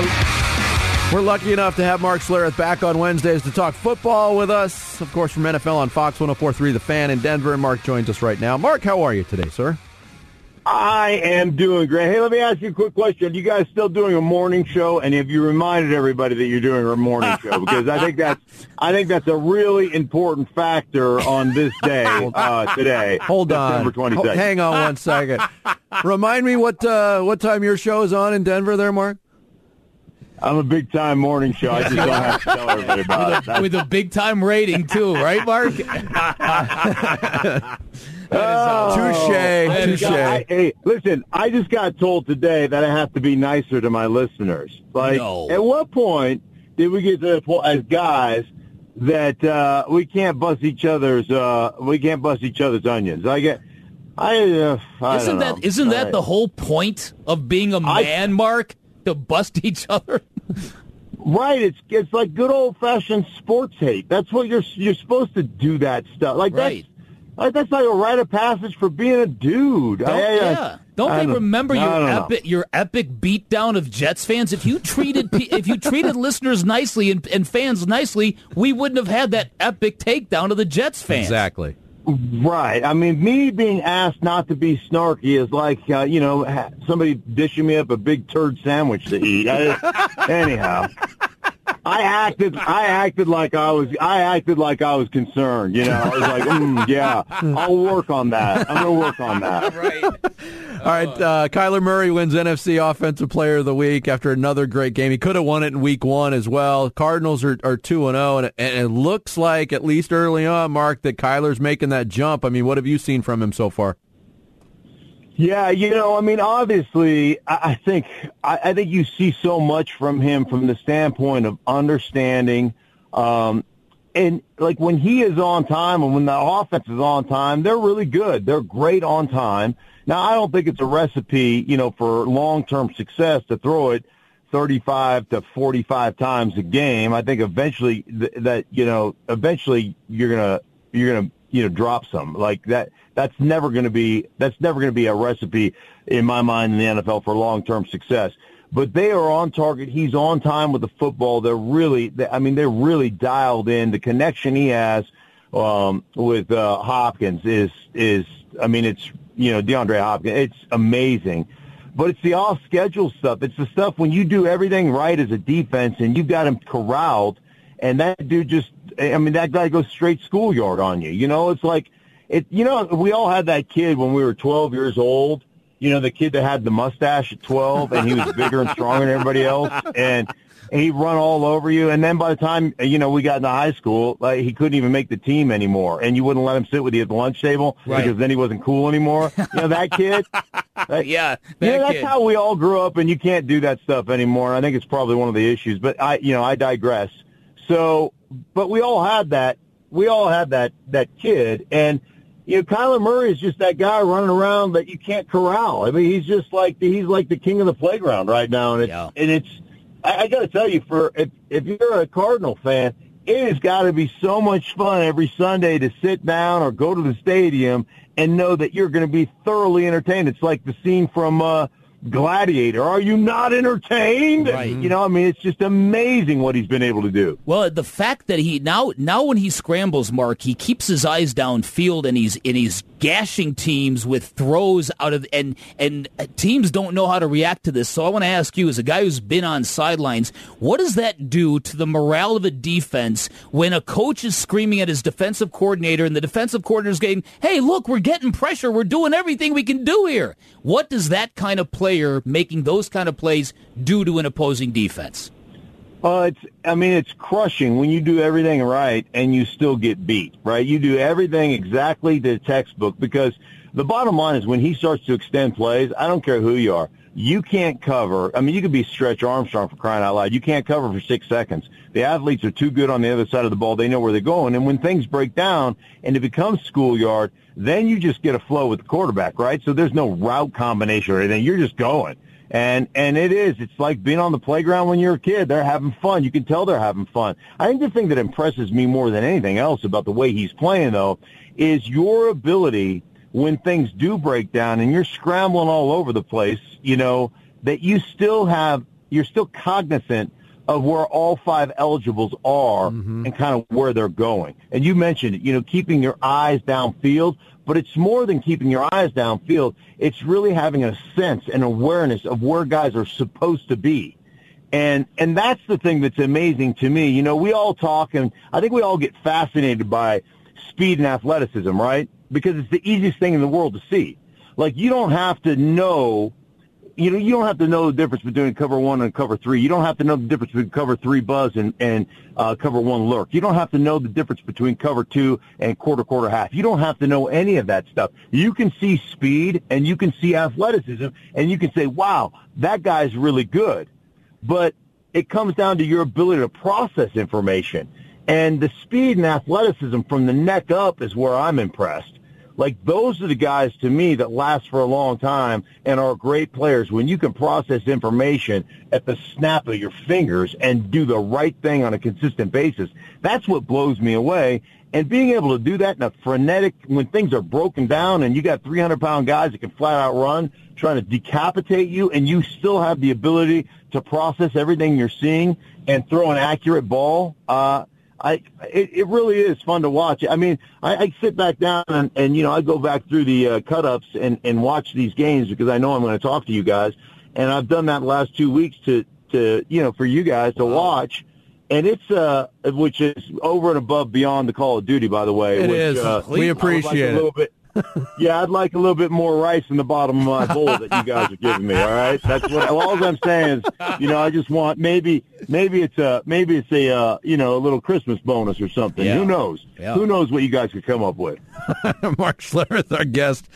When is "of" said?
5.00-5.12, 57.26-57.48, 68.18-68.30, 73.76-73.90, 80.50-80.56, 103.58-103.66, 121.44-121.58, 195.28-195.34, 207.60-207.66, 235.12-235.26, 242.36-242.44, 251.58-251.70, 253.08-253.16, 273.44-273.50, 300.70-300.84, 303.56-303.66, 312.24-312.40, 337.56-337.68, 359.66-359.76, 394.78-394.86, 400.20-400.24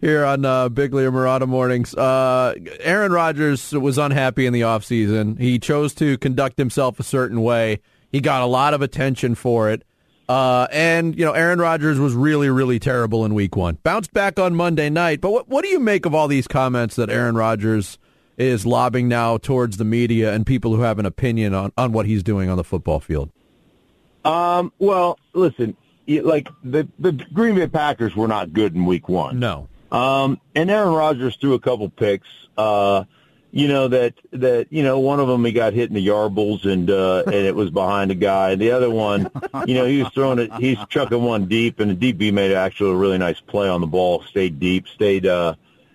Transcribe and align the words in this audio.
here 0.00 0.24
on 0.24 0.44
uh, 0.44 0.68
Bigly 0.68 1.04
and 1.04 1.14
Murata 1.14 1.46
Mornings. 1.46 1.94
Uh, 1.94 2.54
Aaron 2.80 3.12
Rodgers 3.12 3.72
was 3.72 3.98
unhappy 3.98 4.46
in 4.46 4.52
the 4.52 4.62
offseason. 4.62 5.38
He 5.38 5.58
chose 5.58 5.94
to 5.94 6.18
conduct 6.18 6.58
himself 6.58 7.00
a 7.00 7.02
certain 7.02 7.42
way. 7.42 7.80
He 8.12 8.20
got 8.20 8.42
a 8.42 8.46
lot 8.46 8.74
of 8.74 8.82
attention 8.82 9.34
for 9.34 9.70
it. 9.70 9.84
Uh, 10.30 10.68
and, 10.70 11.18
you 11.18 11.24
know, 11.24 11.32
Aaron 11.32 11.58
Rodgers 11.58 11.98
was 11.98 12.14
really, 12.14 12.48
really 12.48 12.78
terrible 12.78 13.24
in 13.24 13.34
week 13.34 13.56
one. 13.56 13.78
Bounced 13.82 14.12
back 14.12 14.38
on 14.38 14.54
Monday 14.54 14.88
night. 14.88 15.20
But 15.20 15.32
what, 15.32 15.48
what 15.48 15.64
do 15.64 15.70
you 15.70 15.80
make 15.80 16.06
of 16.06 16.14
all 16.14 16.28
these 16.28 16.46
comments 16.46 16.94
that 16.94 17.10
Aaron 17.10 17.34
Rodgers 17.34 17.98
is 18.36 18.64
lobbing 18.64 19.08
now 19.08 19.38
towards 19.38 19.76
the 19.76 19.84
media 19.84 20.32
and 20.32 20.46
people 20.46 20.76
who 20.76 20.82
have 20.82 21.00
an 21.00 21.04
opinion 21.04 21.52
on, 21.52 21.72
on 21.76 21.90
what 21.90 22.06
he's 22.06 22.22
doing 22.22 22.48
on 22.48 22.56
the 22.56 22.62
football 22.62 23.00
field? 23.00 23.28
Um, 24.24 24.72
well, 24.78 25.18
listen, 25.32 25.76
like 26.06 26.48
the 26.62 26.86
the 27.00 27.10
Green 27.10 27.56
Bay 27.56 27.66
Packers 27.66 28.14
were 28.14 28.28
not 28.28 28.52
good 28.52 28.76
in 28.76 28.84
Week 28.84 29.08
One. 29.08 29.40
No. 29.40 29.66
Um, 29.90 30.40
and 30.54 30.70
Aaron 30.70 30.94
Rodgers 30.94 31.34
threw 31.40 31.54
a 31.54 31.58
couple 31.58 31.88
picks. 31.88 32.28
Uh, 32.56 33.02
you 33.52 33.66
know 33.66 33.88
that 33.88 34.14
that 34.32 34.68
you 34.70 34.82
know 34.82 35.00
one 35.00 35.18
of 35.20 35.28
them 35.28 35.44
he 35.44 35.52
got 35.52 35.72
hit 35.72 35.88
in 35.88 35.94
the 35.94 36.06
yarbles 36.06 36.64
and 36.64 36.90
uh, 36.90 37.24
and 37.26 37.34
it 37.34 37.54
was 37.54 37.70
behind 37.70 38.10
a 38.10 38.14
guy. 38.14 38.54
The 38.54 38.70
other 38.70 38.90
one, 38.90 39.30
you 39.66 39.74
know, 39.74 39.86
he 39.86 40.02
was 40.02 40.12
throwing 40.12 40.38
it. 40.38 40.52
He's 40.54 40.78
chucking 40.88 41.22
one 41.22 41.46
deep, 41.46 41.80
and 41.80 41.98
the 41.98 42.12
DB 42.12 42.32
made 42.32 42.52
actually 42.52 42.92
a 42.92 42.96
really 42.96 43.18
nice 43.18 43.40
play 43.40 43.68
on 43.68 43.80
the 43.80 43.86
ball. 43.86 44.22
Stayed 44.22 44.60
deep, 44.60 44.86
stayed 44.88 45.26
uh, 45.26 45.54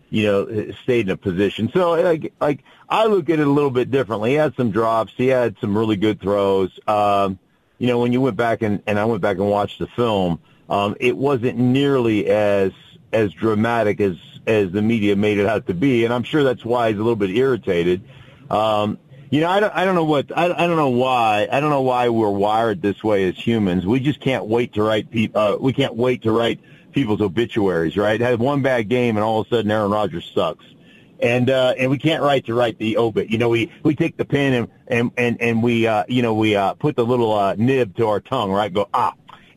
you 0.10 0.24
know, 0.24 0.74
stayed 0.84 1.08
in 1.08 1.12
a 1.12 1.18
position. 1.18 1.70
So 1.72 1.92
like 1.92 2.34
like 2.42 2.64
I 2.90 3.06
look 3.06 3.30
at 3.30 3.40
it 3.40 3.48
a 3.48 3.52
little 3.52 3.72
bit 3.72 3.90
differently. 3.90 4.32
He 4.32 4.36
had 4.36 4.56
some 4.56 4.72
drops. 4.72 5.14
He 5.16 5.28
had 5.28 5.56
some 5.60 5.78
really 5.78 5.96
good 5.96 6.20
throws. 6.20 6.78
Um, 6.88 7.40
you 7.78 7.88
know, 7.88 8.00
when 8.00 8.14
you 8.14 8.22
went 8.22 8.38
back 8.38 8.62
and, 8.62 8.82
and 8.88 8.98
I 9.00 9.06
went 9.06 9.22
back 9.22 9.38
and 9.38 9.50
watched 9.50 9.80
the 9.80 9.88
film, 9.88 10.40
um, 10.70 10.96
it 11.00 11.18
wasn't 11.18 11.58
nearly 11.58 12.28
as 12.28 12.72
as 13.14 13.32
dramatic 13.34 14.00
as 14.02 14.18
as 14.48 14.72
the 14.72 14.82
media 14.82 15.16
made 15.16 15.40
it 15.40 15.48
out 15.48 15.66
to 15.68 15.74
be, 15.74 16.06
and 16.06 16.14
I'm 16.14 16.24
sure 16.24 16.44
that's 16.44 16.64
why 16.64 16.90
he's 16.90 17.00
a 17.00 17.02
little 17.02 17.16
bit 17.16 17.32
irritated. 17.32 18.04
Um, 18.50 19.00
you 19.32 19.42
know, 19.42 19.50
I 19.50 19.60
don't, 19.60 19.76
I 19.76 19.86
don't 19.86 19.96
know 19.96 20.06
what, 20.06 20.32
I, 20.38 20.46
I 20.46 20.68
don't 20.68 20.78
know 20.78 20.90
why, 20.90 21.48
I 21.52 21.60
don't 21.60 21.72
know 21.72 21.82
why 21.82 22.10
we're 22.10 22.30
wired 22.30 22.82
this 22.82 23.04
way 23.04 23.28
as 23.28 23.36
humans. 23.36 23.86
We 23.86 24.00
just 24.00 24.20
can't 24.20 24.46
wait 24.46 24.74
to 24.74 24.84
write 24.84 25.10
people, 25.10 25.42
uh, 25.42 25.58
we 25.58 25.74
can't 25.74 25.96
wait 25.96 26.22
to 26.24 26.32
write 26.32 26.60
people's 26.92 27.22
obituaries, 27.22 27.98
right? 27.98 28.22
Had 28.22 28.40
one 28.40 28.62
bad 28.62 28.88
game 28.88 29.18
and 29.18 29.24
all 29.24 29.42
of 29.42 29.48
a 29.48 29.50
sudden 29.50 29.72
Aaron 29.72 29.92
Rodgers 29.92 30.32
sucks. 30.34 30.64
And, 31.20 31.50
uh, 31.50 31.74
and 31.78 31.90
we 31.90 31.98
can't 31.98 32.22
write 32.22 32.46
to 32.46 32.54
write 32.54 32.78
the 32.78 32.98
obit. 32.98 33.30
You 33.30 33.38
know, 33.38 33.50
we, 33.50 33.72
we 33.84 33.96
take 33.96 34.16
the 34.16 34.26
pen 34.26 34.54
and, 34.54 34.68
and, 34.88 35.12
and, 35.18 35.42
and 35.42 35.64
we, 35.64 35.88
uh, 35.88 36.04
you 36.08 36.22
know, 36.22 36.36
we, 36.36 36.56
uh, 36.56 36.76
put 36.76 36.96
the 36.96 37.06
little, 37.06 37.34
uh, 37.34 37.56
nib 37.58 37.96
to 37.98 38.08
our 38.08 38.20
tongue, 38.20 38.52
right? 38.52 38.72
Go, 38.72 38.88
ah, 38.94 39.14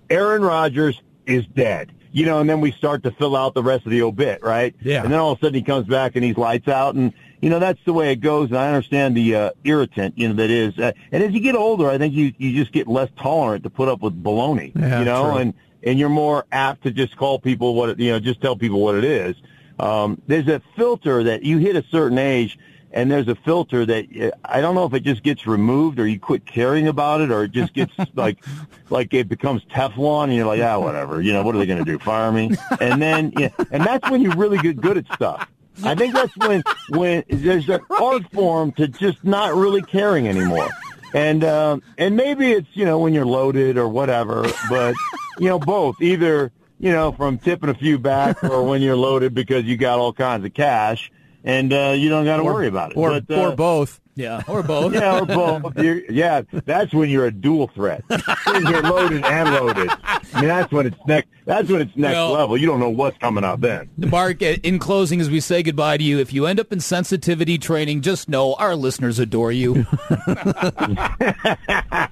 Aaron 0.08 0.42
Rodgers 0.42 1.00
is 1.26 1.44
dead. 1.46 1.92
You 2.18 2.26
know, 2.26 2.40
and 2.40 2.50
then 2.50 2.60
we 2.60 2.72
start 2.72 3.02
to 3.04 3.10
fill 3.12 3.36
out 3.36 3.54
the 3.54 3.62
rest 3.62 3.84
of 3.86 3.92
the 3.92 4.02
obit, 4.02 4.42
right? 4.42 4.74
Yeah. 4.82 5.02
And 5.04 5.12
then 5.12 5.20
all 5.20 5.32
of 5.32 5.38
a 5.38 5.40
sudden 5.40 5.54
he 5.54 5.62
comes 5.62 5.86
back 5.86 6.16
and 6.16 6.24
he's 6.24 6.36
lights 6.36 6.66
out, 6.68 6.94
and 6.96 7.12
you 7.40 7.48
know 7.50 7.58
that's 7.60 7.78
the 7.84 7.92
way 7.92 8.10
it 8.12 8.16
goes. 8.20 8.48
And 8.48 8.58
I 8.58 8.66
understand 8.68 9.16
the 9.16 9.34
uh, 9.34 9.50
irritant, 9.64 10.18
you 10.18 10.28
know, 10.28 10.34
that 10.34 10.50
is. 10.50 10.76
Uh, 10.78 10.92
and 11.12 11.22
as 11.22 11.32
you 11.32 11.40
get 11.40 11.54
older, 11.54 11.88
I 11.88 11.96
think 11.98 12.14
you 12.14 12.32
you 12.38 12.56
just 12.56 12.72
get 12.72 12.88
less 12.88 13.08
tolerant 13.16 13.62
to 13.64 13.70
put 13.70 13.88
up 13.88 14.00
with 14.02 14.20
baloney, 14.22 14.72
Yeah, 14.74 14.98
you 14.98 15.04
know, 15.04 15.30
true. 15.30 15.38
and 15.38 15.54
and 15.84 15.98
you're 15.98 16.08
more 16.08 16.44
apt 16.50 16.82
to 16.82 16.90
just 16.90 17.16
call 17.16 17.38
people 17.38 17.74
what 17.76 17.90
it, 17.90 18.00
you 18.00 18.10
know, 18.10 18.18
just 18.18 18.40
tell 18.40 18.56
people 18.56 18.80
what 18.80 18.96
it 18.96 19.04
is. 19.04 19.36
Um, 19.78 20.20
there's 20.26 20.48
a 20.48 20.60
filter 20.76 21.22
that 21.22 21.44
you 21.44 21.58
hit 21.58 21.76
a 21.76 21.84
certain 21.90 22.18
age, 22.18 22.58
and 22.92 23.10
there's 23.10 23.28
a 23.28 23.34
filter 23.34 23.84
that 23.86 24.06
uh, 24.20 24.30
I 24.44 24.60
don't 24.60 24.74
know 24.74 24.84
if 24.84 24.94
it 24.94 25.00
just 25.00 25.22
gets 25.22 25.46
removed 25.46 25.98
or 25.98 26.06
you 26.06 26.18
quit 26.18 26.46
caring 26.46 26.88
about 26.88 27.20
it, 27.20 27.30
or 27.30 27.44
it 27.44 27.52
just 27.52 27.74
gets 27.74 27.92
like 28.14 28.42
like 28.90 29.12
it 29.14 29.28
becomes 29.28 29.64
Teflon, 29.66 30.24
and 30.24 30.34
you're 30.34 30.46
like, 30.46 30.62
ah, 30.62 30.78
whatever. 30.78 31.20
You 31.20 31.32
know, 31.32 31.42
what 31.42 31.54
are 31.54 31.58
they 31.58 31.66
going 31.66 31.84
to 31.84 31.90
do? 31.90 31.98
Fire 31.98 32.32
me? 32.32 32.50
And 32.80 33.00
then, 33.00 33.32
yeah, 33.36 33.50
and 33.70 33.84
that's 33.84 34.08
when 34.10 34.22
you 34.22 34.32
really 34.32 34.58
get 34.58 34.80
good 34.80 34.98
at 34.98 35.12
stuff. 35.12 35.48
I 35.84 35.94
think 35.94 36.14
that's 36.14 36.36
when 36.38 36.62
when 36.90 37.24
there's 37.28 37.68
an 37.68 37.80
art 37.90 38.30
form 38.32 38.72
to 38.72 38.88
just 38.88 39.22
not 39.24 39.54
really 39.54 39.82
caring 39.82 40.26
anymore. 40.28 40.68
And 41.14 41.44
um, 41.44 41.82
and 41.96 42.16
maybe 42.16 42.52
it's 42.52 42.68
you 42.72 42.84
know 42.84 42.98
when 42.98 43.14
you're 43.14 43.26
loaded 43.26 43.78
or 43.78 43.88
whatever, 43.88 44.46
but 44.68 44.94
you 45.38 45.48
know 45.48 45.58
both 45.58 46.00
either 46.00 46.52
you 46.78 46.90
know 46.90 47.12
from 47.12 47.38
tipping 47.38 47.70
a 47.70 47.74
few 47.74 47.98
back 47.98 48.42
or 48.44 48.62
when 48.62 48.82
you're 48.82 48.96
loaded 48.96 49.34
because 49.34 49.64
you 49.64 49.76
got 49.76 49.98
all 49.98 50.12
kinds 50.12 50.44
of 50.44 50.52
cash 50.52 51.10
and 51.44 51.72
uh, 51.72 51.94
you 51.96 52.08
don't 52.08 52.24
got 52.24 52.38
to 52.38 52.44
worry 52.44 52.68
about 52.68 52.92
it. 52.92 52.96
Or, 52.96 53.20
but, 53.20 53.30
uh, 53.36 53.48
or 53.50 53.56
both. 53.56 54.00
Yeah, 54.14 54.42
or 54.48 54.64
both. 54.64 54.94
yeah, 54.94 55.20
or 55.20 55.26
both. 55.26 55.78
You're, 55.82 56.02
yeah, 56.10 56.42
that's 56.64 56.92
when 56.92 57.08
you're 57.08 57.26
a 57.26 57.30
dual 57.30 57.68
threat. 57.68 58.02
When 58.08 58.66
you're 58.66 58.82
loaded 58.82 59.24
and 59.24 59.54
loaded. 59.54 59.88
I 60.02 60.40
mean, 60.40 60.48
that's 60.48 60.72
when 60.72 60.86
it's 60.88 60.96
next. 61.06 61.28
That's 61.44 61.68
when 61.70 61.82
it's 61.82 61.96
next 61.96 62.16
Well- 62.16 62.32
level. 62.32 62.56
You 62.56 62.66
don't 62.66 62.80
know 62.80 62.90
what's 62.90 63.16
coming 63.18 63.44
out 63.44 63.60
then. 63.60 63.88
Mark, 63.96 64.42
uh, 64.42 64.56
in 64.64 64.80
closing, 64.80 65.20
as 65.20 65.30
we 65.30 65.38
say 65.38 65.62
goodbye 65.62 65.98
to 65.98 66.02
you, 66.02 66.18
if 66.18 66.32
you 66.32 66.46
end 66.46 66.58
up 66.58 66.72
in 66.72 66.80
sensitivity 66.80 67.58
training, 67.58 68.00
just 68.00 68.28
know 68.28 68.54
our 68.54 68.74
listeners 68.74 69.20
adore 69.20 69.52
you. 69.52 69.86